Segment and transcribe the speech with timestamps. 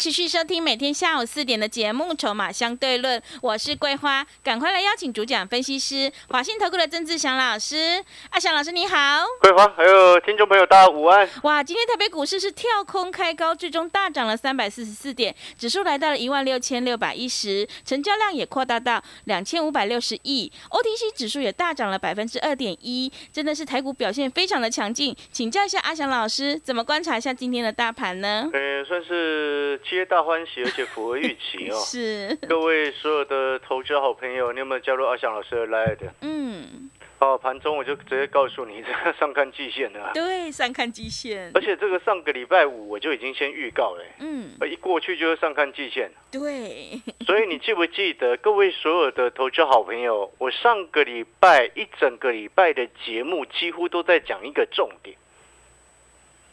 [0.00, 8.02] 持续收听每天下午四点的节目《筹码相对论》，我是桂花，赶快来邀请主讲分析师华信投顾的曾志祥老师。
[8.30, 8.96] 阿祥老师你好，
[9.42, 11.28] 桂花还有听众朋友大家午安。
[11.42, 25.14] 哇，今天台北股市是跳空开高，最终大涨了三百四十四点，指数来到了一万六千六百一十，成交量也扩大到两千五百六十亿，OTC 指数也大涨了百分之二点一，真的是台股表现非常的强劲。
[25.30, 28.48] 请教一下阿祥老师，怎么观察一下今天的大盘呢？
[28.54, 29.78] 呃，算是。
[29.90, 31.74] 皆大欢喜，而且符合预期哦。
[31.84, 36.14] 是各位所有的投资好朋友，你有没有加入阿翔老师的 Line 的？
[36.20, 36.88] 嗯。
[37.18, 38.84] 哦，盘中我就直接告诉你，
[39.18, 40.12] 上看季线了。
[40.14, 41.50] 对，上看季线。
[41.52, 44.04] 而且这个上个礼拜五我就已经先预告了。
[44.20, 44.52] 嗯。
[44.70, 46.08] 一过去就是上看季线。
[46.30, 47.02] 对。
[47.26, 55.16] 所以你记不记得，各位所有的投资好朋友，我上个礼拜一整个礼拜的节目几乎都在讲一个重点，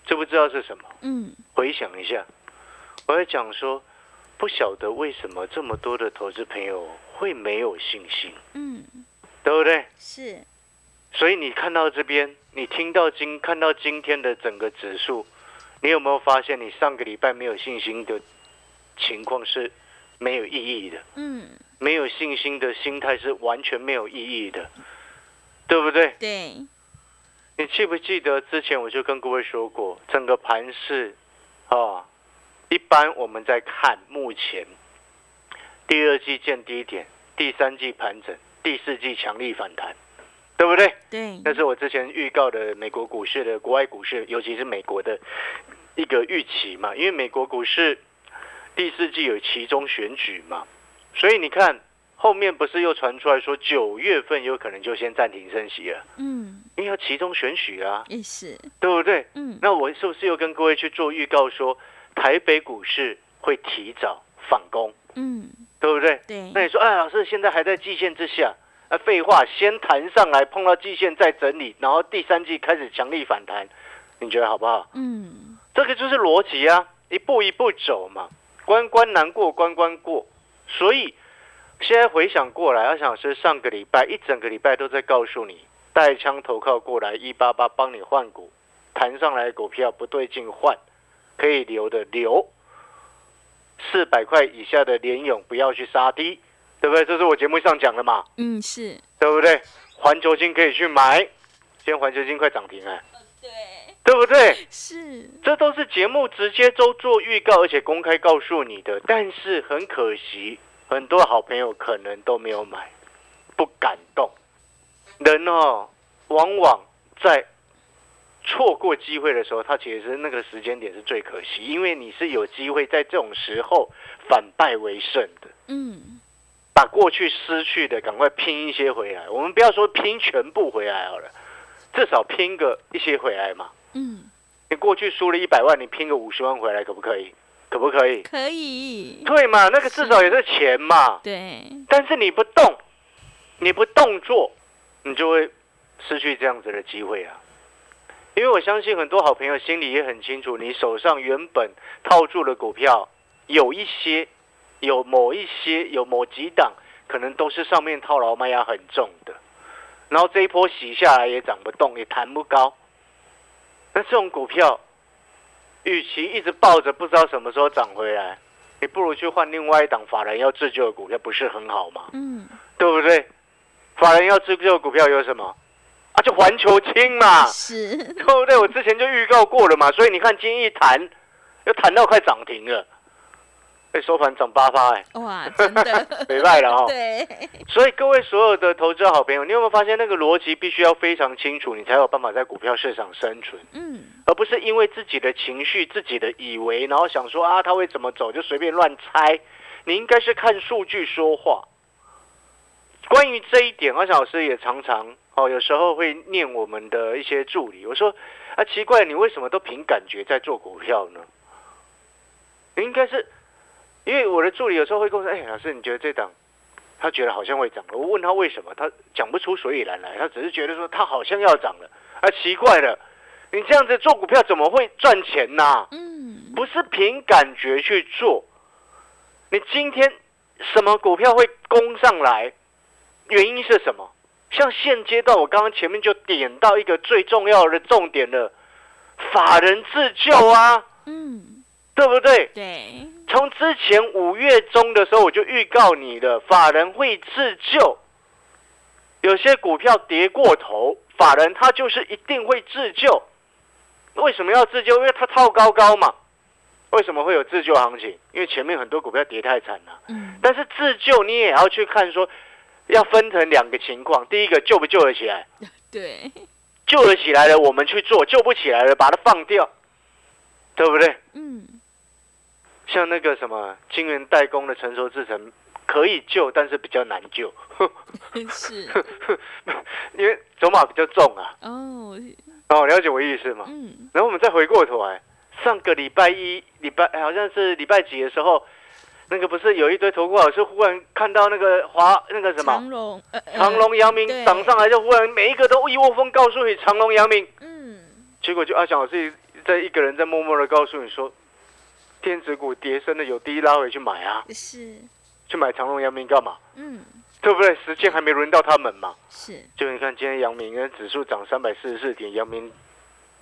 [0.07, 0.83] 知不知道是什么？
[1.01, 1.33] 嗯。
[1.53, 2.25] 回想一下。
[3.07, 3.81] 我在讲说，
[4.37, 8.83] 不晓得为什么这么多的投资朋友会没有信心，嗯，
[9.45, 9.85] 对不对？
[9.97, 10.43] 是。
[11.13, 15.25] 所以你看到这边，你听到今看到今天的整个指数，
[15.81, 18.19] 你有没有发现，你上个礼拜没有信心的
[18.97, 19.71] 情况是
[20.19, 21.01] 没有意义的？
[21.15, 24.69] 嗯，没有信心的心态是完全没有意义的，
[25.65, 26.13] 对不对？
[26.19, 26.55] 对。
[27.57, 31.15] 你记不记得之前我就跟各位说过，整个盘市
[31.69, 32.05] 啊。
[32.69, 34.65] 一般我们在看目前
[35.87, 39.95] 第二季见低点，第三季盘整，第四季强力反弹，
[40.57, 40.93] 对不对？
[41.09, 41.39] 对。
[41.45, 45.17] 那是我之前预告的美国股市的国外股市，尤其是美国的
[45.95, 46.93] 一个预期嘛。
[46.93, 47.97] 因为美国股市
[48.75, 50.67] 第四季有其中选举嘛，
[51.15, 51.79] 所以你看
[52.17, 56.03] 后面不是又传出来说九月份有可能就先暂停升息了？
[56.17, 56.63] 嗯。
[56.75, 58.03] 因为要其中选举啊。
[58.09, 58.59] 也是。
[58.81, 59.25] 对不对？
[59.35, 59.57] 嗯。
[59.61, 61.77] 那我是不是又跟各位去做预告说？
[62.17, 66.19] 台北股市会提早反攻，嗯，对不对？
[66.27, 66.51] 对。
[66.53, 68.55] 那你说，哎，老师现在还在季线之下，
[68.89, 73.69] 啊，废话，先弹上来碰到季线再整理，然后第三季开始强力反弹，
[74.19, 74.89] 你觉得好不好？
[74.95, 78.27] 嗯，这个就是逻辑啊，一步一步走嘛，
[78.65, 80.25] 关关难过关关过。
[80.67, 81.13] 所以
[81.81, 85.59] 现在回想过来，阿想是上个礼拜一整个礼拜都在告诉你，
[85.93, 88.51] 带枪投靠过来一八八帮你换股，
[88.95, 90.75] 弹上来股票不对劲换。
[91.37, 92.47] 可以留的留，
[93.91, 96.39] 四百块以下的联勇不要去杀低，
[96.81, 97.05] 对不对？
[97.05, 98.23] 这是我节目上讲的嘛。
[98.37, 99.61] 嗯，是对不对？
[99.95, 103.01] 环球金可以去买，今天环球金快涨停了。
[103.39, 103.49] 对，
[104.03, 104.67] 对不对？
[104.71, 108.99] 是，这都是节目直接都做预告，而且公开告诉你的。
[109.05, 112.91] 但是很可惜，很多好朋友可能都没有买，
[113.55, 114.29] 不敢动。
[115.19, 115.87] 人哦，
[116.29, 116.81] 往往
[117.21, 117.45] 在。
[118.47, 123.91] 错过机会的时候，他其实是那个时间点是最可惜，因为你是有机会在这种时候
[124.29, 125.49] 反败为胜的。
[125.67, 126.19] 嗯，
[126.73, 129.29] 把过去失去的赶快拼一些回来。
[129.29, 131.29] 我们不要说拼全部回来好了，
[131.93, 133.69] 至少拼个一些回来嘛。
[133.93, 134.31] 嗯，
[134.69, 137.35] 你过去输了一百万，你拼个五十万回来可不可以？
[137.69, 138.23] 可不可以？
[138.23, 139.23] 可以。
[139.25, 141.19] 对嘛，那个至少也是钱嘛。
[141.21, 141.63] 对。
[141.89, 142.77] 但是你不动，
[143.59, 144.49] 你不动作，
[145.03, 145.49] 你就会
[146.07, 147.35] 失去这样子的机会啊。
[148.37, 151.71] 因为我相信很多好朋友心里也很清楚，你手上原本
[152.03, 153.09] 套住的股票，
[153.47, 154.27] 有一些，
[154.79, 156.73] 有某一些，有某几档，
[157.07, 159.33] 可能都是上面套牢卖压很重的，
[160.09, 162.75] 然后这一波洗下来也涨不动，也弹不高。
[163.93, 164.79] 那这种股票，
[165.81, 168.37] 与其一直抱着不知道什么时候涨回来，
[168.79, 172.03] 你不如去换另外一档法人要自救的股票，不是很好吗？
[172.13, 172.47] 嗯，
[172.77, 173.27] 对不对？
[173.95, 175.55] 法人要自救的股票有什么？
[176.17, 178.57] 啊，就环球清嘛，是， 对不对？
[178.57, 180.99] 我之前就预告过了嘛，所以你看今天一弹，
[181.65, 182.83] 又弹到快涨停了，
[183.91, 186.85] 被收盘涨八发，哎，哇，真的， 没败了哈。
[186.89, 187.27] 对，
[187.67, 199.39] 所以各位所有的投资好朋友，你有没有发现那个逻辑必须要非常清楚，你才有办法在股票市场生存，嗯，而不是因为自己的情绪、自己的以为，然后想说啊，他会怎么走就随便乱猜，
[199.85, 201.61] 你应该是看数据说话。
[203.07, 205.15] 关于这一点，阿小老师也常常。
[205.37, 208.15] 哦，有时候会念我们的一些助理，我说
[208.55, 211.21] 啊，奇怪，你为什么都凭感觉在做股票呢？
[212.75, 213.27] 应该是
[214.03, 216.31] 因为我的助理有时候会跟我说：“哎，老师，你觉得这档？”
[216.99, 217.95] 他觉得好像会涨了。
[217.95, 220.17] 我问他为什么，他讲不出所以然来。
[220.17, 221.87] 他只是觉得说他好像要涨了。
[222.19, 222.97] 啊，奇怪了，
[223.51, 225.87] 你这样子做股票怎么会赚钱呢？
[225.91, 228.43] 嗯，不是凭感觉去做。
[229.51, 230.11] 你今天
[230.73, 232.51] 什么股票会攻上来？
[233.27, 234.11] 原因是什么？
[234.57, 238.51] 像现阶段，我刚刚前面就点到一个最重要的重点了，
[239.31, 241.63] 法人自救啊，嗯，
[241.93, 242.49] 对不对？
[242.55, 247.97] 对，从之前五月中的时候，我就预告你的，法人会自救。
[249.21, 253.23] 有些股票跌过头，法人他就是一定会自救。
[254.15, 254.95] 为什么要自救？
[254.97, 256.13] 因为他套高高嘛。
[256.91, 258.17] 为什么会有自救行情？
[258.31, 259.99] 因为前面很多股票跌太惨了。
[260.07, 262.27] 嗯，但是自救你也要去看说，
[262.87, 264.25] 要分成两个情况。
[264.27, 265.47] 第一个救不救得起来？
[265.91, 266.31] 对，
[266.85, 269.69] 救得起来了，我们去做；救不起来了，把它放掉，
[270.75, 271.15] 对不对？
[271.33, 271.65] 嗯，
[272.87, 275.51] 像那个什么晶圆代工的成熟制程
[275.85, 277.53] 可以救，但是比较难救，
[278.49, 278.87] 是，
[280.17, 281.55] 因为筹码比较重啊。
[281.61, 282.17] 哦，
[282.69, 283.65] 哦，了解我意思吗？
[283.69, 285.21] 嗯，然后我们再回过头来，
[285.63, 288.65] 上个礼拜一、礼拜好像是礼拜几的时候，
[289.29, 292.73] 那个不是有一堆投顾老师忽然看到那个华那个什么？
[292.73, 297.99] 长隆，呃呃长隆、阳明涨上来，就忽然每一个都一窝蜂告诉你长隆、阳明，嗯，
[298.41, 299.33] 结果就阿翔老师
[299.65, 301.31] 在一个人在默默的告诉你说，
[302.21, 304.97] 电子股跌升的有低拉回去买啊，是，
[305.49, 306.55] 去买长隆、阳明干嘛？
[306.75, 307.03] 嗯，
[307.41, 307.75] 对不对？
[307.85, 309.13] 时间还没轮到他们嘛。
[309.29, 312.71] 是，就你看今天阳明跟指数涨三百四十四点，阳明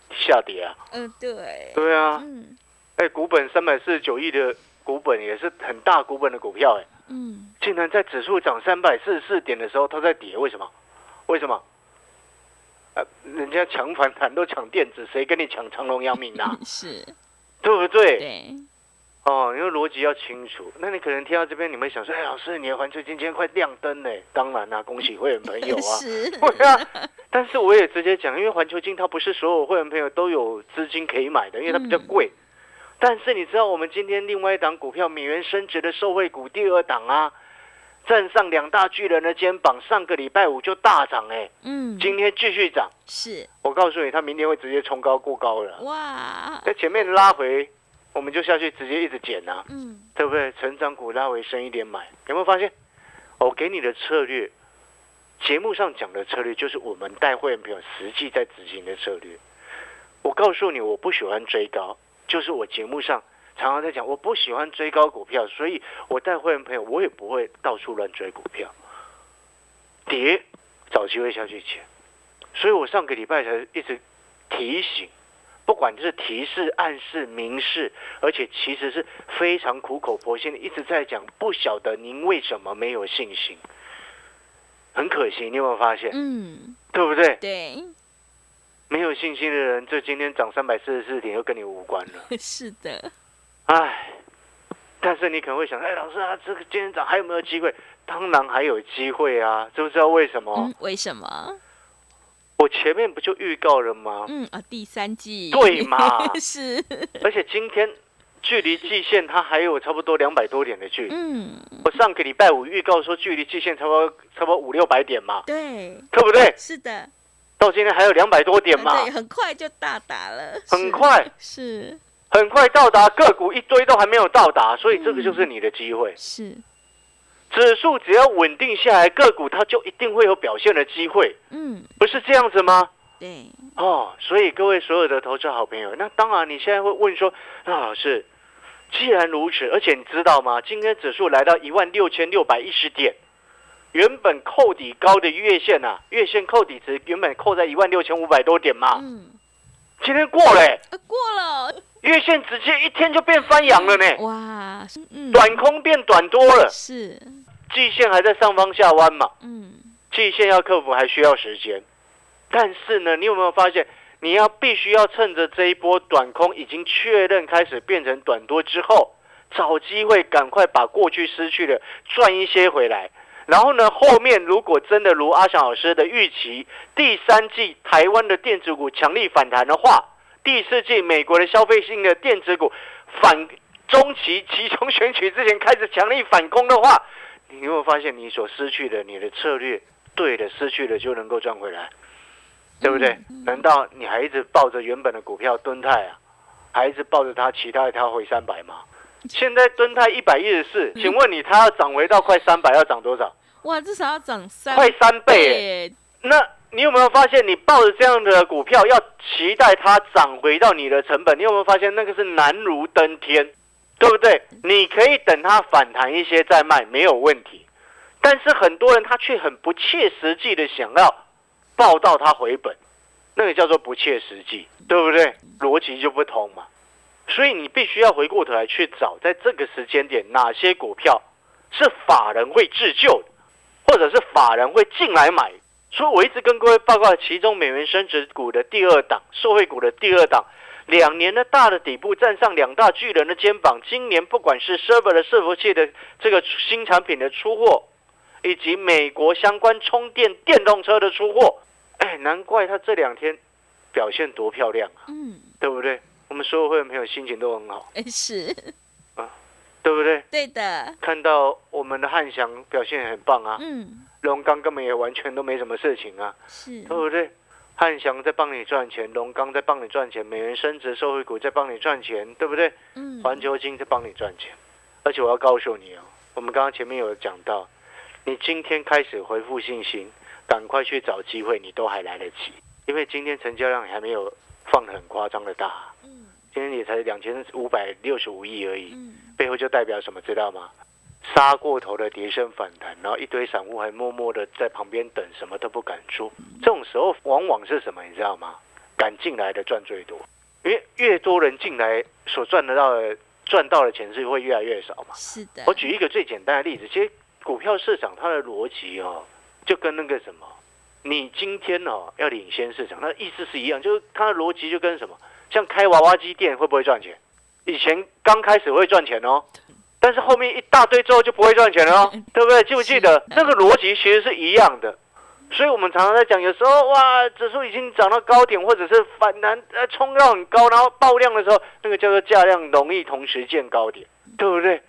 [0.09, 0.75] 下跌啊。
[0.93, 2.57] 嗯，对，对啊，嗯。
[2.95, 4.55] 哎，股本三百四十九亿的
[4.85, 10.71] 股本也是很大股本的股票，哎，嗯，竟然在指数涨三百四十四点的时候，它在跌，为什么？
[11.25, 11.61] 为什么？
[12.93, 16.57] 呃，人家抢反弹都抢电子，谁跟你抢长隆、阳明啊？
[16.63, 17.03] 是，
[17.61, 18.19] 对不对？
[18.19, 18.55] 对，
[19.25, 20.71] 哦，因为逻辑要清楚。
[20.77, 24.09] 那你可能听到这边，你们想说，哎，老师，你的环球金今天快亮灯呢。
[24.31, 25.81] 当然啦、恭喜会员朋友啊。
[25.99, 26.87] 是，对啊，
[27.31, 32.31] 但是我也直接讲，因为环球金它不是所有会员朋友都有资金可以买的，因为它比较贵。
[32.99, 37.31] 但是你知道，我们今天另外一档股票美元升值的受惠股第二档啊，
[38.07, 42.89] 站上两大巨人的肩膀，上个礼拜五就大涨哎、嗯，今天继续涨。
[43.05, 45.81] 是，我告诉你，它明天会直接冲高过高了。
[45.81, 47.69] 哇，在前面拉回，
[48.13, 49.63] 我们就下去直接一直减啊。
[49.69, 50.51] 嗯，对不对？
[50.53, 52.71] 成长股拉回深一点买，有没有发现？
[53.37, 54.49] 我给你的策略，
[55.41, 59.37] 节目上讲的策略，就是我们带会员朋友实际在执行的策略。
[60.21, 61.97] 我告诉你，我不喜欢追高，
[62.27, 63.23] 就是我节目上
[63.57, 68.73] 常常在讲，我不喜欢追高股票，所以我带会员朋友，我也不会到处乱追股票。
[70.07, 70.43] 跌，
[70.91, 71.83] 找机会下去捡。
[72.53, 73.99] 所以我上个礼拜才一直
[74.49, 75.09] 提醒，
[75.65, 77.91] 不管是提示、暗示、明示，
[78.21, 79.05] 而且其实是
[79.37, 83.57] 非常苦口婆心的一直在讲，不晓得您为什么没有信心？
[84.93, 86.11] 很可惜，你有没有发现？
[86.13, 87.35] 嗯，对不对？
[87.41, 87.83] 对，
[88.87, 92.25] 没有信心的人，这今天涨三百四十四点，又跟你无关了。
[92.39, 93.11] 是的，
[93.65, 94.11] 唉，
[94.99, 97.73] 但是你可能会想，哎，老师啊，这个今天涨还有没有机会？
[98.05, 99.67] 当然还有机会啊！
[99.75, 100.53] 知不知道为什么？
[100.57, 101.57] 嗯，为什么？
[102.57, 104.25] 我前面不就预告了吗？
[104.29, 106.81] 嗯啊，第三季，对嘛 是，
[107.23, 107.89] 而且今天
[108.43, 111.15] 距离季线它还有差不多两百多点的距离。
[111.15, 116.53] 嗯，我上个礼拜五预告说距离季线差不多差不多五六百点嘛，对，对不对？
[116.55, 117.09] 是的，
[117.57, 119.03] 到今天还有两百多点嘛。
[119.03, 126.13] 对，，很快就到达了，很快，是很快到达，个股一堆都还没有到达，所以这个就是你的机会。
[126.17, 126.55] 是，
[127.51, 132.89] 指数只要稳定下来，个股它就一定会有表现的机会，嗯，不是这样子吗？
[133.17, 133.45] 对，
[133.77, 137.33] 哦，所以各位所有的投资好朋友，那当然你现在会问说，
[137.63, 138.25] 那老师，
[138.91, 140.59] 既然如此，而且你知道吗？
[140.59, 143.15] 今天指数来到一万六千六百一十点，
[143.95, 149.31] 原本扣底高的月线啊，月线扣底值原本扣在一万六千五百多点嘛，嗯，
[150.03, 157.17] 今天过了过了，月线直接一天就变翻阳了呢，哇，嗯，短空变短多了，是，
[157.73, 159.75] 季线还在上方下弯嘛，嗯，
[160.11, 161.81] 季线要克服还需要时间，
[162.51, 163.87] 但是呢，你有没有发现，
[164.19, 169.15] 你要必须要趁着这一波短空已经确认开始变成短多之后，
[169.51, 173.09] 找机会赶快把过去失去的赚一些回来。
[173.45, 180.03] 然后呢，后面如果真的如阿翔老师的预期，第三季台湾的电子股强力反弹的话，
[180.43, 182.71] 第四季美国的消费性的电子股
[183.21, 183.47] 反
[183.87, 187.03] 中期期中选举之前开始强力反攻的话，
[187.49, 189.81] 你有没有发现你所失去的你的策略
[190.15, 191.89] 对的，失去了就能够赚回来，
[192.81, 193.15] 对不对？
[193.45, 196.17] 难道你还一直抱着原本的股票蹲态啊，
[196.71, 198.81] 还一直抱着它，其他的它回三百吗？
[199.29, 203.33] 现在蹲泰一百一十四，请问你它要涨回到快三百，要涨多少？
[203.63, 205.91] 哇，至少要涨三快三倍
[206.21, 213.49] 那你有没有发现，你抱着这样的股票，要期待它涨回到你的成本，你有没有发现那个是难如登天，
[213.97, 214.41] 对不对？
[214.63, 217.65] 你可以等它反弹一些再卖，没有问题。
[218.21, 221.15] 但是很多人他却很不切实际的想要
[221.75, 222.75] 报到它回本，
[223.35, 225.35] 那个叫做不切实际，对不对？
[225.59, 226.63] 逻辑就不同嘛。
[227.27, 231.21] 所以你必须要回过头来去找，在这个时间点哪些股票
[231.71, 233.27] 是法人会自救的，
[233.87, 235.51] 或者是法人会进来买。
[235.91, 240.45] 所以我一直跟各位报告，其中美元升值股的第二档、社会股的第二档，
[240.87, 243.79] 两年的大的底部站上两大巨人的肩膀。
[243.89, 245.89] 今年不管是 server 的伺服器的
[246.19, 247.83] 这个新产品的出货，
[248.43, 251.59] 以及美国相关充电电动车的出货，
[251.99, 253.37] 哎，难怪它这两天
[253.93, 256.01] 表现多漂亮啊，嗯，对不对？
[256.35, 258.53] 我们所有会员朋友心情都很好，哎是
[259.81, 260.21] 对不对？
[260.29, 267.31] 对的，看到我们的汉翔表现也很棒啊，嗯，龙刚根本也完全都没什么事情啊，是对不对？
[267.75, 272.73] 汉翔在帮你赚钱，龙刚在帮你赚钱，美元升值、社会股在帮你赚钱，对不对？
[272.95, 274.51] 嗯，环球金在帮你赚钱，
[275.03, 276.01] 而且我要告诉你哦，
[276.33, 277.65] 我们刚刚前面有讲到，
[278.25, 280.11] 你今天开始恢复信心，
[280.45, 282.51] 赶快去找机会，你都还来得及，
[282.87, 284.33] 因为今天成交量还没有
[284.65, 285.94] 放得很夸张的大，嗯
[286.55, 290.69] 今天也才两千五百六十五亿而已，嗯背后就代表什么，知道吗？
[291.33, 296.31] 杀过头的跌升反弹，然后一堆散户还默默的在旁边等，什么都不敢做。
[296.61, 298.55] 这种时候往往是什么，你知道吗？
[298.95, 300.17] 敢进来的赚最多，
[300.63, 305.13] 因为越多人进来，所赚得到的赚到的钱是会越来越少嘛。
[305.13, 307.11] 是的，我举一个最简单的例子，其实
[307.43, 309.25] 股票市场它的逻辑哦，
[309.65, 310.47] 就跟那个什么，
[311.03, 315.19] 你今天哦要领先市场，那意思是一样，就是它的逻辑就跟什么，
[315.55, 317.17] 像开娃娃机店会不会赚钱？
[317.63, 319.41] 以前刚开始会赚钱哦，
[320.01, 322.61] 但是后面一大堆之后就不会赚钱了哦，对不对？
[322.63, 324.97] 记不记得那个逻辑其实是一样的？
[325.51, 334.05] 所以我们常常在讲，有时候哇，指数已经涨到高点，或者是反弹呃冲到很高，然后爆量的时候，那个叫做价量容易同时见高点，
[334.37, 334.81] 对不对？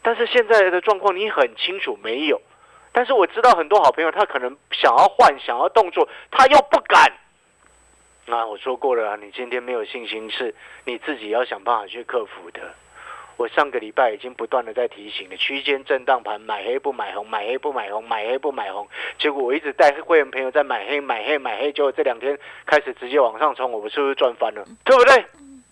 [0.00, 2.40] 但是现在的状况你很清楚没有？
[2.92, 7.12] 但是我知道很多好朋友他可能想要换，想要动作，他又不敢。
[8.26, 10.54] 啊，我说过了啊，你今天没有信心是
[10.84, 12.60] 你自己要想办法去克服的。
[13.36, 18.88] 我上个礼拜已经不断的在提醒了，区间震荡盘买黑不买红，买黑不买红，买黑不买红。
[19.18, 24.64] 结果我一直带会员朋友在买黑买黑买黑，结果这两天开始直接往上冲，我们是不是赚翻了？
[24.84, 25.24] 对不对？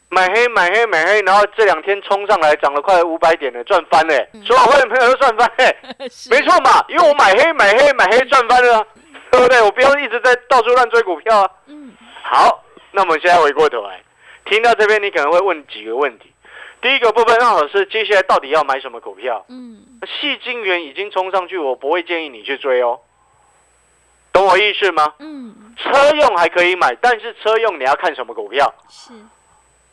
[0.08, 5.50] 买黑买黑买黑，然后这两天冲上来涨了快五百点了，赚翻了、所有会员朋友都赚翻
[6.30, 8.86] 没错嘛，因为我买黑买黑买黑赚翻了、啊，
[9.30, 9.62] 对不对？
[9.62, 11.50] 我不要一直在到处乱追股票啊。
[11.68, 14.02] 嗯好，那我们现在回过头来，
[14.46, 16.32] 听到这边你可能会问几个问题。
[16.80, 19.44] 第一个部分，让老师接下来到底要买什么股票？
[19.48, 22.98] 嗯细晶元已经冲上去，我不会建议你去追哦，
[24.32, 25.14] 懂我意思吗？
[25.20, 29.12] 嗯车用还可以买，但是车用你要看什么股票是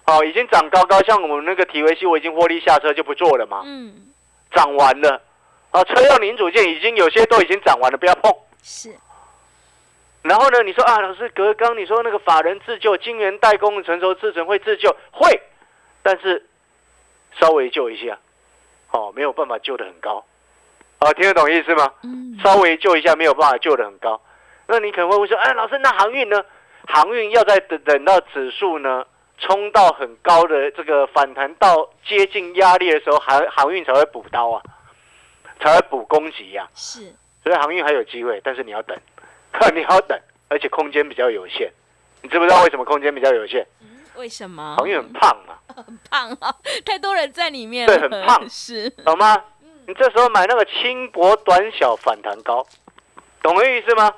[0.06, 4.08] 哦，已经涨高高，像我们那个体维系，我已经获利下车就不做了嘛，嗯
[4.52, 5.22] 涨完了。
[5.70, 8.34] 啊，车用零组件已经有些都已经涨完了，不要碰。
[8.64, 8.90] 是
[10.22, 15.42] 然后呢，你说啊，老师，格刚你说那个法人自救、金元代工的成熟制程会自救，会，
[16.04, 16.46] 但是
[17.40, 18.18] 稍微救一下，
[18.92, 20.26] 哦，没有办法救的很高，
[21.00, 21.94] 哦，听得懂意思吗？
[22.04, 24.22] 嗯稍微救一下，没有办法救的很高。
[24.68, 26.44] 那你可能会问说，哎，老师，那航运呢？
[26.88, 29.06] 航运要在等等到指数呢
[29.38, 34.62] 冲到很高的这个反弹到接近压力的时候，航航运才会补刀啊，
[35.60, 38.98] 才会补攻击呀、是所以航运还有机会，但是你要等，
[39.74, 41.72] 你要等，而且空间比较有限。
[42.22, 43.66] 你知不知道为什么空间比较有限？
[43.82, 46.54] 嗯为什么朋友很胖嘛，很胖啊？
[46.86, 49.42] 太多人在里面对，很胖是懂吗？
[49.88, 52.66] 你这时候买那个轻薄短小反弹高，
[53.42, 54.14] 懂我意思吗？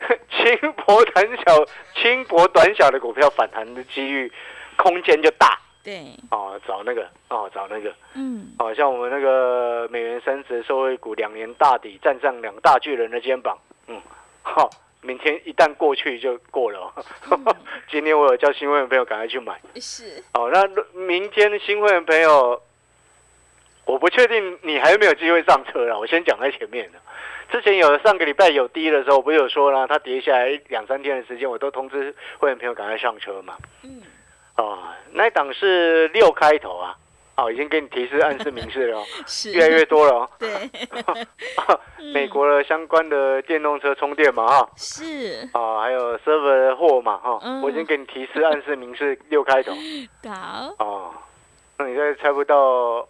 [0.28, 1.64] 轻薄短小、
[1.94, 4.30] 轻薄短小的股票反弹的机遇
[4.76, 14.02] 空间就大对哦，找那个哦，找那个嗯哦，像我们那个美元升值受惠股两年大底站上两大巨人的肩膀，嗯，
[14.44, 14.70] 好、
[15.00, 17.56] 明天一旦过去就过了、哦。
[17.90, 19.60] 今天我有叫新会员朋友赶快去买。
[19.80, 22.62] 是哦，那明天新会员朋友，
[23.84, 25.98] 我不确定你还有没有机会上车了。
[25.98, 26.98] 我先讲在前面的。
[27.50, 33.56] 之前有上个礼拜有低的时候，我不是有说了，它跌下来两三天的时间，我都通知会员朋友赶快上车嘛。
[33.82, 34.02] 嗯
[34.56, 34.78] 哦，
[35.12, 36.96] 那一档是六开头啊，
[37.36, 39.52] 哦，已经给你提示暗示明示了、哦， 是。
[39.52, 40.30] 越来越多了哦。
[40.38, 40.70] 对。
[42.12, 45.48] 美国的相关的电动车充电嘛，哈、是。
[45.52, 47.60] 啊，还有 server 的货嘛，哈、嗯。
[47.62, 49.72] 我已经给你提示暗示明示六开头。
[50.28, 50.74] 好。
[50.78, 51.14] 哦，
[51.78, 53.06] 那你再猜不到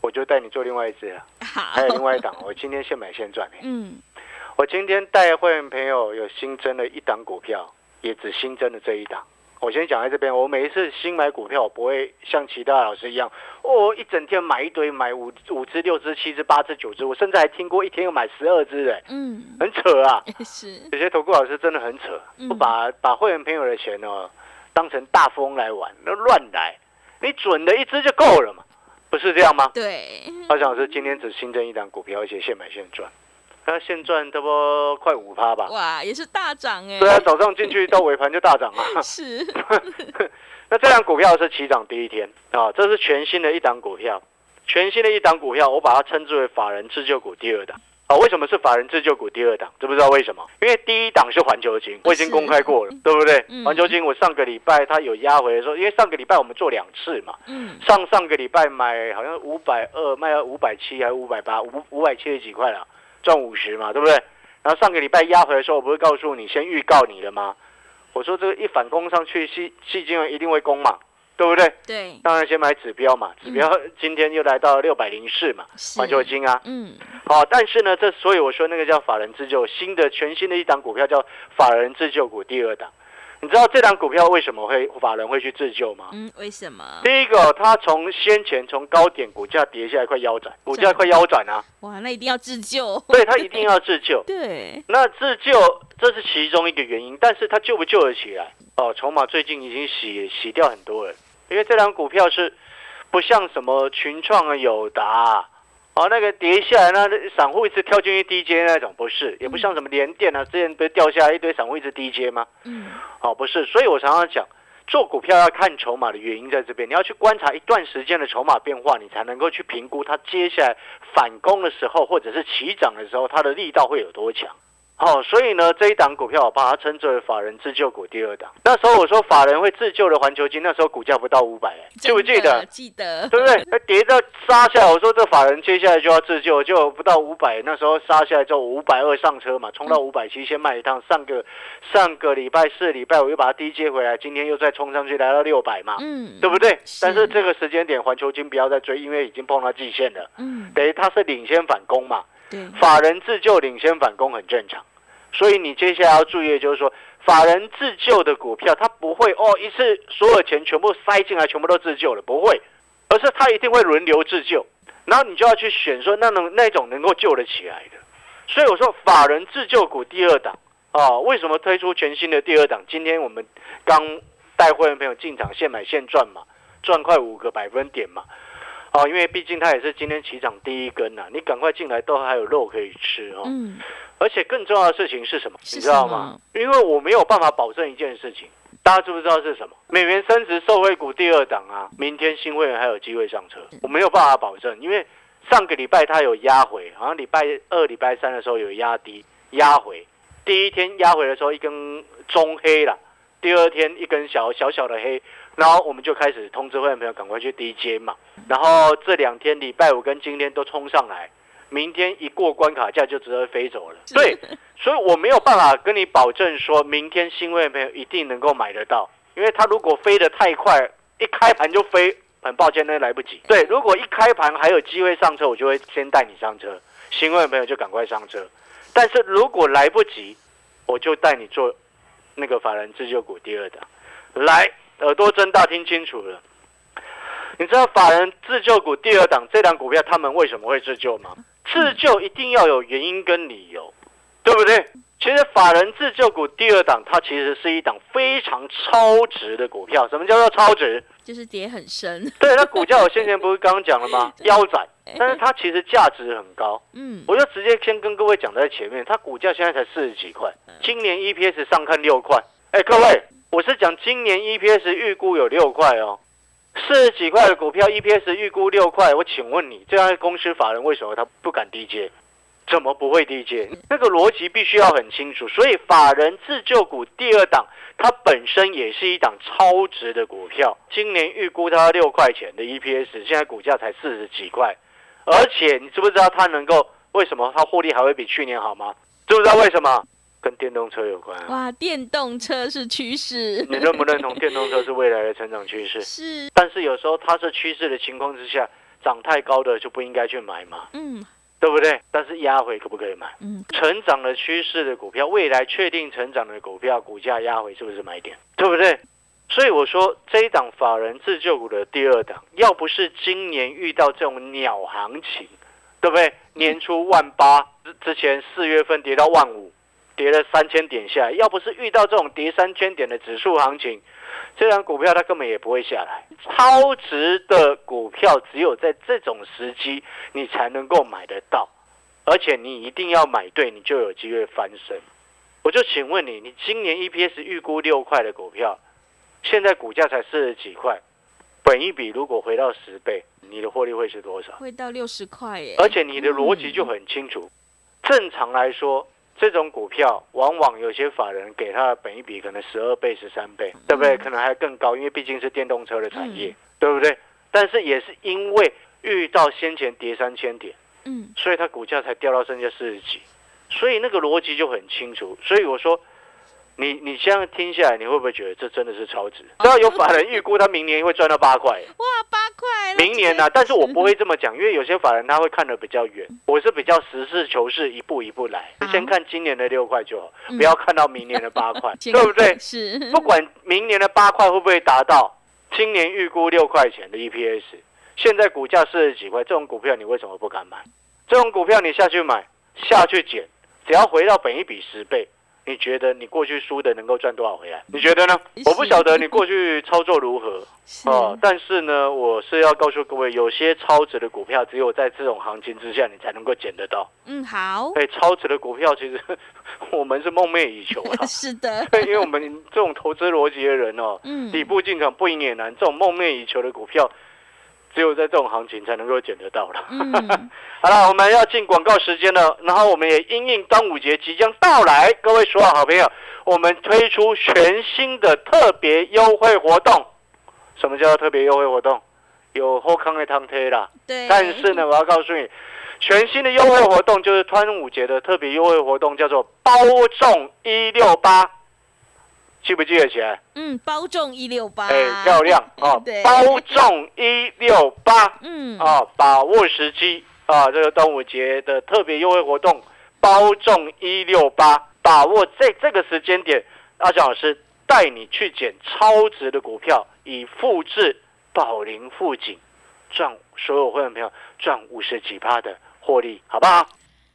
[0.00, 1.22] 我就带你做另外一只了。
[1.44, 3.58] 好，还有另外一档，我今天现买现赚欸。
[3.62, 4.00] 嗯，
[4.56, 9.22] 我今天带会员朋友有新增了一档股票，也只新增了这一档。
[9.60, 13.30] 我先讲在这边，我每一次新买股票，我不会像其他老师一样，
[13.62, 20.24] 哦，一整天买一堆，买五五只、六只、七只、八只、九只，我甚至还听过一天要买十二只的，嗯，很扯啊！
[20.42, 22.48] 是，有些投顾老师真的很扯，嗯。
[22.48, 24.30] 不把把会员朋友的钱呢
[24.72, 26.78] 当成大风来玩，那乱来，
[27.20, 28.64] 你准的一只就够了嘛，
[29.10, 29.70] 不是这样吗？
[29.74, 33.10] 对，好想老师今天只新增一档股票，而且现买现赚，
[33.72, 35.68] 那现赚差不多快五趴吧？
[35.70, 38.82] 哇，也是大涨哎，对啊，早上进去到尾盘就大涨了。
[39.00, 39.46] 是，
[40.68, 44.20] 那这档股票是起涨第一天啊，这是全新的一档股票，
[44.66, 47.80] 全新的一档股票，我把它称之为法人自救股第二档。
[48.08, 49.72] 啊，为什么是法人自救股第二档？
[49.78, 50.44] 知不知道为什么？
[50.60, 53.64] 因为第一档是环球金，我已经公开过了，对不对嗯？
[53.64, 62.84] 环球金我上个礼拜它有压回的时候，因为上个礼拜我们做两次嘛，嗯，上上个礼拜买好像五百二，卖了五百七还是五百八，五五百七十几块了，
[63.22, 64.14] 赚五十嘛，对不对？
[64.62, 67.56] 然后上个礼拜压回的时候，我不是告诉你先预告你了吗？
[68.12, 70.98] 我说这个一反攻上去，细细金融一定会攻嘛，
[71.36, 71.72] 对不对？
[71.86, 81.24] 对，当然先买指标嘛，指标 今天又来到六百零四嘛，是环球金啊，嗯，好，但是呢，这所以我说那个叫法人自救，新的全新的一档股票叫
[81.56, 82.90] 法人自救股第二档。
[83.42, 86.10] 你知道这档股票为什么会法人会去自救吗？
[86.12, 86.84] 嗯，为什么？
[87.02, 94.22] 第一个，它从先前从高点股价跌下来快腰斩，股价快腰斩啊，哇，那一定要自救，所以它一定要自救。
[94.28, 95.52] 对，那自救
[95.98, 98.52] 这是其中一个原因，但是它救不救得起来？
[98.76, 101.14] 哦，筹码最近已经洗洗掉很多了，
[101.48, 102.54] 因为这档股票是
[103.10, 105.48] 不像什么群创啊、友达啊，
[106.00, 112.46] 哦那个跌下来那散户一直跳进去低阶那种，不是，也不像什么连电啊，之前不是掉下来一堆散户一直低阶吗？
[112.64, 112.86] 嗯，
[113.20, 114.46] 哦，不是，所以我常常讲，
[114.86, 120.74] 做股票要看筹码的原因在这边，你要去观察一段时间的筹码变化，你才能够去评估它接下来
[121.14, 124.48] 反攻的时候，或者是起涨的时候，它的力道会有多强。
[125.02, 128.50] 好、所以呢，这一档股票我把它称之为法人自救股第二档。
[128.62, 132.62] 那时候我说法人会自救的环球金，那时候股价不到五百，记不记得？
[132.66, 133.62] 记得，对不对？
[133.70, 141.02] 那跌到杀下来，我说这法人接下来就要自救，就不到五百，那时候杀下来之后五百二上车嘛，冲到五百七先卖一趟。
[141.08, 141.42] 上个
[141.92, 146.78] 上个礼拜四礼拜我又把它低接回来，今天又再冲上去来到六百嘛，嗯，对不对？
[146.84, 152.22] 是但是这个时间点环球金不要再追，因为已经碰到季线了，嗯，等于它是领先反攻嘛。
[152.50, 154.84] 对，法人自救领先反攻很正常，
[155.32, 156.92] 所以你接下来要注意的就是说，
[157.24, 162.60] 法人自救的股票，它不会哦一次所有钱全部塞进来，全部都自救了，不会，
[163.08, 164.66] 而是它一定会轮流自救，
[165.04, 167.98] 然后你就要去选说那能那种能够救得起来的。
[168.48, 170.58] 所以我说法人自救股第二档
[170.92, 172.82] 啊，为什么推出全新的第二档？
[172.88, 173.46] 今天我们
[173.84, 174.20] 刚
[174.56, 176.42] 带会员朋友进场现买现赚嘛，
[176.82, 178.24] 赚快五个百分点嘛。
[178.92, 183.42] 哦，因为毕竟它也是今天起涨第一根呐、你赶快进来都还有肉可以吃哦。
[183.46, 183.78] 嗯，
[184.18, 185.58] 而且更重要的事情是什么？
[185.62, 186.36] 是你知道吗？
[186.54, 188.48] 因为我没有办法保证一件事情，
[188.82, 189.76] 大家知不知道是什么？
[189.88, 195.06] 美元升值受惠股第二档啊，明天新会员还有机会上车，我没有办法保证，因为
[195.48, 200.04] 上个礼拜它有压回，好像礼拜二、礼拜三的时候有压低压回，
[200.44, 202.98] 第一天压回的时候一根中黑了，
[203.40, 205.22] 第二天一根小小小的黑，
[205.56, 208.14] 然后我们就开始通知会员朋友赶快去 D J 嘛，
[208.48, 211.30] 然后这两天礼拜五跟今天都冲上来。
[211.72, 214.36] 明天一过关卡价就直接飞走了，对，
[214.76, 223.40] 所以我没有办法跟你保证说明天新会员朋友一定能够买得到，因为他如果飞得太快，一开盘就飞，很抱歉那来不及。
[223.46, 226.76] 对，如果一开盘还有机会上车，我就会先带你上车，
[227.12, 228.44] 新会员朋友就赶快上车。
[228.92, 230.36] 但是如果来不及，
[230.86, 231.72] 我就带你做
[232.40, 233.86] 那个法人自救股第二档。
[234.34, 234.68] 来，
[235.00, 236.40] 耳朵睁大听清楚了。
[237.58, 241.36] 你知道法人自救股第二档这档股票他们为什么会自救吗？
[241.70, 243.92] 自救一定要有原因跟理由，
[244.42, 244.84] 对不对？
[245.20, 250.08] 其实法人自救股第二档，它其实是一档非常超值的股票。
[250.08, 251.02] 什么叫做超值？
[251.22, 254.32] 就是跌很深， 对，它股价我先前不是刚刚讲了吗？
[254.44, 256.80] 腰斩， 但是它其实价值很高。
[256.94, 260.50] 嗯，我就直接先跟各位讲在前面，它股价现在才四十几块，
[260.82, 262.42] 今年 EPS 上看六块。
[262.70, 266.18] 哎，各位，我是讲今年 EPS 预估有六块哦，
[266.88, 272.10] 四十几块的股票 EPS 预估六块，我请问你，这家公司法人为什么他不敢低接？
[272.68, 273.68] 怎么不会低接？
[273.88, 275.48] 那个逻辑必须要很清楚。
[275.48, 277.66] 所以法人自救股第二档，
[277.98, 280.76] 它本身也是一档超值的股票。
[280.90, 284.76] 今年预估它六块钱的 EPS，现在股价才四十几块，
[285.24, 288.94] 而且你知不知道它能够为什么它获利还会比去年好吗？
[289.26, 290.02] 知不知道为什么？
[290.42, 291.46] 跟电动车有关啊。
[291.50, 296.00] 哇，电动车是趋势，你认不认同电动车是未来的成长趋势？
[296.06, 298.66] 是，但是有时候它是趋势的情况之下，
[299.04, 301.22] 涨太高的就不应该去买嘛，嗯
[301.60, 302.00] 对不对？
[302.10, 303.26] 但是压回可不可以买？
[303.40, 308.36] 嗯，成长的趋势的股票，未来确定成长的股票，股价压回是不是买点？
[308.56, 308.98] 对不对？
[309.50, 315.48] 所以我说这一档法人自救股的第二档，要不是今年遇到这种鸟行情，
[316.00, 316.32] 对不对？
[316.54, 319.72] 年初万八之之前四月份跌到万五，
[320.20, 324.02] 跌了三千点下来，要不是遇到这种跌三千点的指数行情，
[324.54, 326.26] 这档股票它根本也不会下来。
[326.44, 331.66] 超值的股票只有在这种时机你才能够买得到。
[332.26, 335.00] 而且你一定要买对，你就有机会翻身。
[335.62, 338.78] 我就请问你，你今年 EPS 预估六块的股票，
[339.42, 341.00] 现在股价才四十几块，
[341.64, 344.52] 本一比如果回到十倍，你的获利会是多少？
[344.58, 347.50] 会到六十块耶，而且你的逻辑就很清楚。
[348.02, 349.08] 正常来说，
[349.40, 354.16] 这种股票往往有些法人给它的本一比可能十二倍、十三倍，对不对？
[354.18, 357.16] 可能还更高，因为毕竟是电动车的产业，对不对？
[357.50, 360.74] 但是也是因为遇到先前跌三千点。
[361.06, 363.22] 嗯所以它股价才掉到剩下四十几，
[363.70, 365.38] 所以那个逻辑就很清楚。
[365.42, 365.98] 所以我说，
[366.76, 369.42] 你你这样听下来，你会不会觉得这真的是超值？
[369.60, 380.56] 只要有法人预估他明年会赚到八块，哇八块，明年呢、但是我不会这么讲，因为有些法人他会看得比较远，我是比较实事求是，一步一步来，先看今年的六块就好，嗯。
[380.56, 382.56] 不要看到明年的八块，先 对不对？
[382.58, 385.38] 是，不管明年的八块会不会达到
[385.76, 387.62] 今年预估六块钱的 EPS，
[388.16, 390.76] 现在股价四十几块，这种股票你为什么不敢买？
[391.28, 393.46] 这种股票你下去买，下去捡，
[393.86, 395.28] 只要回到本一比十倍，
[395.66, 397.82] 你觉得你过去输的能够赚多少回来？
[397.86, 398.38] 你觉得呢？
[398.66, 407.08] 我不晓得你过去操作如何是哦，但是呢，我是要告诉各位，有些超值的股票，只有在这种行情之下，你才能够捡得到。
[407.26, 409.20] 嗯好，哎，超值的股票，其实
[409.92, 411.24] 我们是梦寐以求啊。
[411.28, 412.42] 是的， 对，因为我们
[412.72, 417.08] 这种投资逻辑的人哦，嗯底部进场不赢也难，这种梦寐以求的股票，
[417.94, 419.84] 只有在这种行情才能够捡得到了。
[419.90, 420.50] 嗯
[420.82, 426.10] 好了，我们要进广告时间了，然后我们也因应端午节即将到来，各位所有好朋友，
[426.44, 430.06] 我们推出全新的特别优惠活动。
[430.76, 432.00] 什么叫特别优惠活动？
[432.52, 435.48] 有后康的汤推啦，对，但是呢，我要告诉你，
[436.00, 439.72] 全新的优惠活动就是端午节的特别优惠活动，叫做包
[440.18, 441.48] 中一六八，
[442.62, 443.40] 记不记得起来？
[443.54, 452.82] 嗯包中一六八，哎，漂亮哦对，包中一六八嗯啊，把握时机啊，这个端午节的特别优惠活动，
[453.20, 456.62] 包中一六八，把握这这个时间点，
[456.98, 461.20] 阿翔老师带你去捡超值的股票，以复制
[461.52, 462.58] 宝林富锦，
[463.10, 466.86] 赚所有会员朋友赚五十几趴的获利，好不好？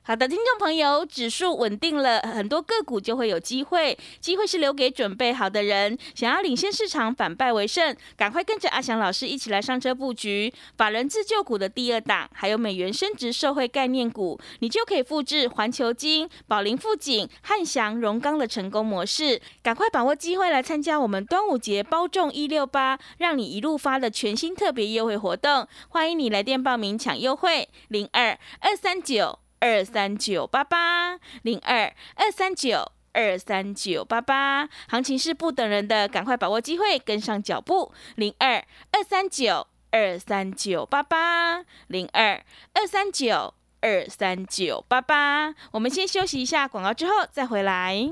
[0.07, 5.97] 好的，听众朋友，指数稳定了，很多个股就会有机会，机会是留给准备好的人。
[6.13, 19.41] 想要领先市场，反败为胜，赶快跟着阿翔老师一起来上车布局法人自救股的第二档，还有美元升值社会概念股，你就可以复制环球金、宝林富锦、汉翔、荣钢的成功模式。
[19.63, 29.39] 赶快把握机会来参加我们端午节包中一六八，让你一路发的全新特别优惠活动，欢迎你来电报名抢优惠，零二二三九。
[29.65, 37.91] 二三九八八零二二三九二三九八八，行情是不等人的，赶快把握机会，跟上脚步。
[38.15, 45.56] 零二二三九二三九八八零二二三九二三九八八。
[45.71, 48.12] 我们先休息一下广告，之后再回来。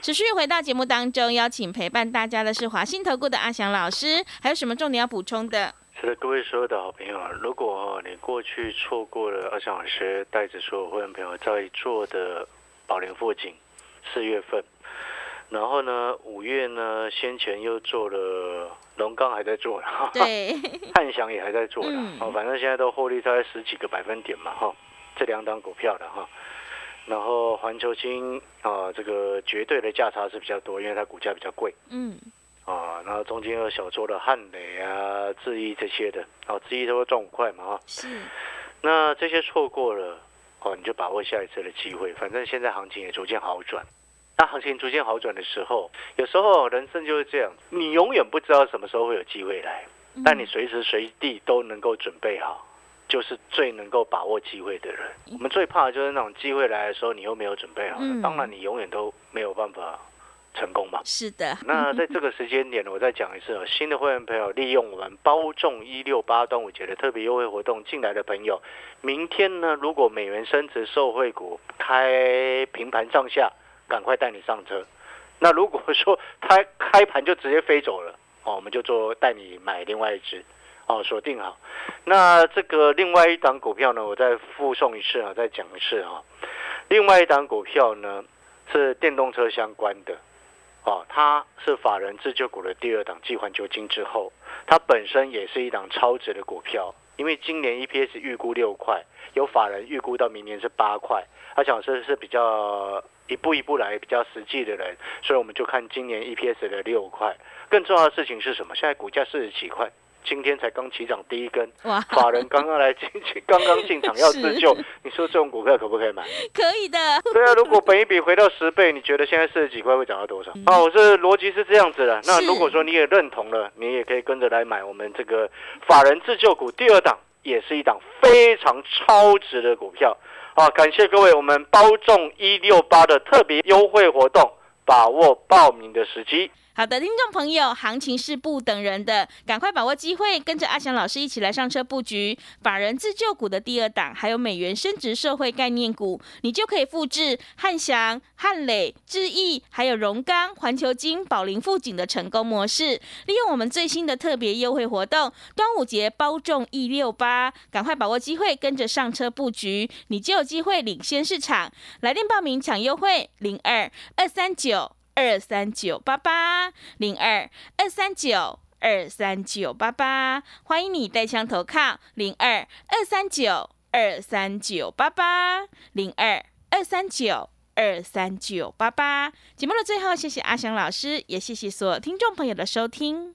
[0.00, 5.74] 持续回到节目当中，邀请陪伴大家的是华信投顾的阿翔老师，还有什么重点要补充的？
[6.00, 12.46] 是的，各位所有的好朋友，如果你过去错过了阿翔老师带着所有会员朋友在做的
[12.86, 13.52] 宝林富锦
[14.14, 14.62] 四月份，
[15.50, 20.54] 然后呢五月呢先前又做了龙钢还在做了，对，
[20.94, 24.72] 汉翔也还在做了，嗯哦，反正现在都获利大概十几个百分点嘛，哈，
[25.16, 26.28] 这两档股票的哈。
[27.08, 31.74] 然后环球金啊，这个绝对的价差是比较多，因为它股价比较贵。
[31.90, 32.18] 嗯，
[32.66, 37.80] 啊，然后中间有小做的汉磊啊、智毅这些的，啊，智毅都会赚五块嘛，啊。
[37.86, 38.06] 是，
[38.82, 40.20] 那这些错过了，
[40.60, 43.82] 哦，你就把握下一次的机会，反正现在行情也逐渐好转。
[44.36, 49.86] 那行情逐渐好转的时候，有时候人生就是这样，你永远不知道什么时候会有机会来，
[50.24, 52.67] 但你随时随地都能够准备好，
[53.08, 55.00] 就是最能够把握机会的人。
[55.32, 59.98] 我们最怕的就是那种机会来的时候，你又没有准备好，嗯当然你永远都没有办法
[60.54, 61.00] 成功嘛。
[61.04, 68.60] 是的，那在这个时间点，我再讲一次哦， 新的会员朋友利用我们包中一六八端午节的特别优惠活动进来的朋友，
[69.00, 73.50] 明天呢，如果美元升值受惠股开平盘上下，
[73.88, 74.84] 赶快带你上车。
[75.38, 80.44] 那如果说它开盘就直接飞走了，哦，我们就做带你买另外一只，
[80.88, 81.58] 哦，锁定好。
[82.04, 86.22] 那这个另外一档股票呢，我再附送一次啊，再讲一次啊。
[86.88, 88.24] 另外一档股票呢
[88.72, 90.16] 是电动车相关的，
[90.84, 94.32] 哦，它是法人自救股的第二档，继环球金之后，
[94.66, 101.22] 它本身也是一档超值的股票，因为今年 EPS 预估六块，有法人预估到明年是八块，
[101.54, 107.36] 他讲是是比较一步一步来比较实际的人，所以我们就看今年 EPS 的六块。
[107.68, 108.74] 更重要的事情是什么？
[108.74, 109.90] 现在股价四十几块，
[110.28, 116.22] 今天才刚起涨第一根，哇，法人刚刚来进进， 刚刚进场要自救，你说这种股票可不可以买？
[116.52, 116.98] 可以的，
[117.32, 120.50] 对啊，如果本一比回到十倍，你觉得现在四十几块会涨到多少？
[120.66, 122.20] 啊，我是逻辑是这样子的。
[122.26, 125.50] 那如果说你也认同了，你也可以跟着来买我们这个
[125.86, 130.14] 法人自救股第二档，也是一档非常超值的股票
[130.54, 130.68] 啊！
[130.70, 134.52] 感谢各位，我们包中一六八的特别优惠活动，
[134.84, 136.50] 把握报名的时机。
[136.78, 153.00] 好的，听众朋友，行情是不等人的，赶快把握机会，跟着阿翔老师一起来上车布局法人自救股的第二档，还有美元升值社会概念股，你就可以复制汉翔、汉磊、智毅，还有荣钢、环球金、宝林富锦的成功模式。
[153.26, 161.72] 利用我们最新的特别优惠活动，端午节包中一六八，赶快把握机会，跟着上车布局，你就有机会领先市场。
[162.02, 164.97] 来电报名抢优惠，零二二三九。
[165.18, 179.32] 二三九八八零二二三九二三九八八，欢迎你带枪投靠零二二三九二三九八八零二二三九二三九八八。
[179.56, 183.34] 节目的最后，谢谢阿翔老师，也谢谢所有听众朋友的收听。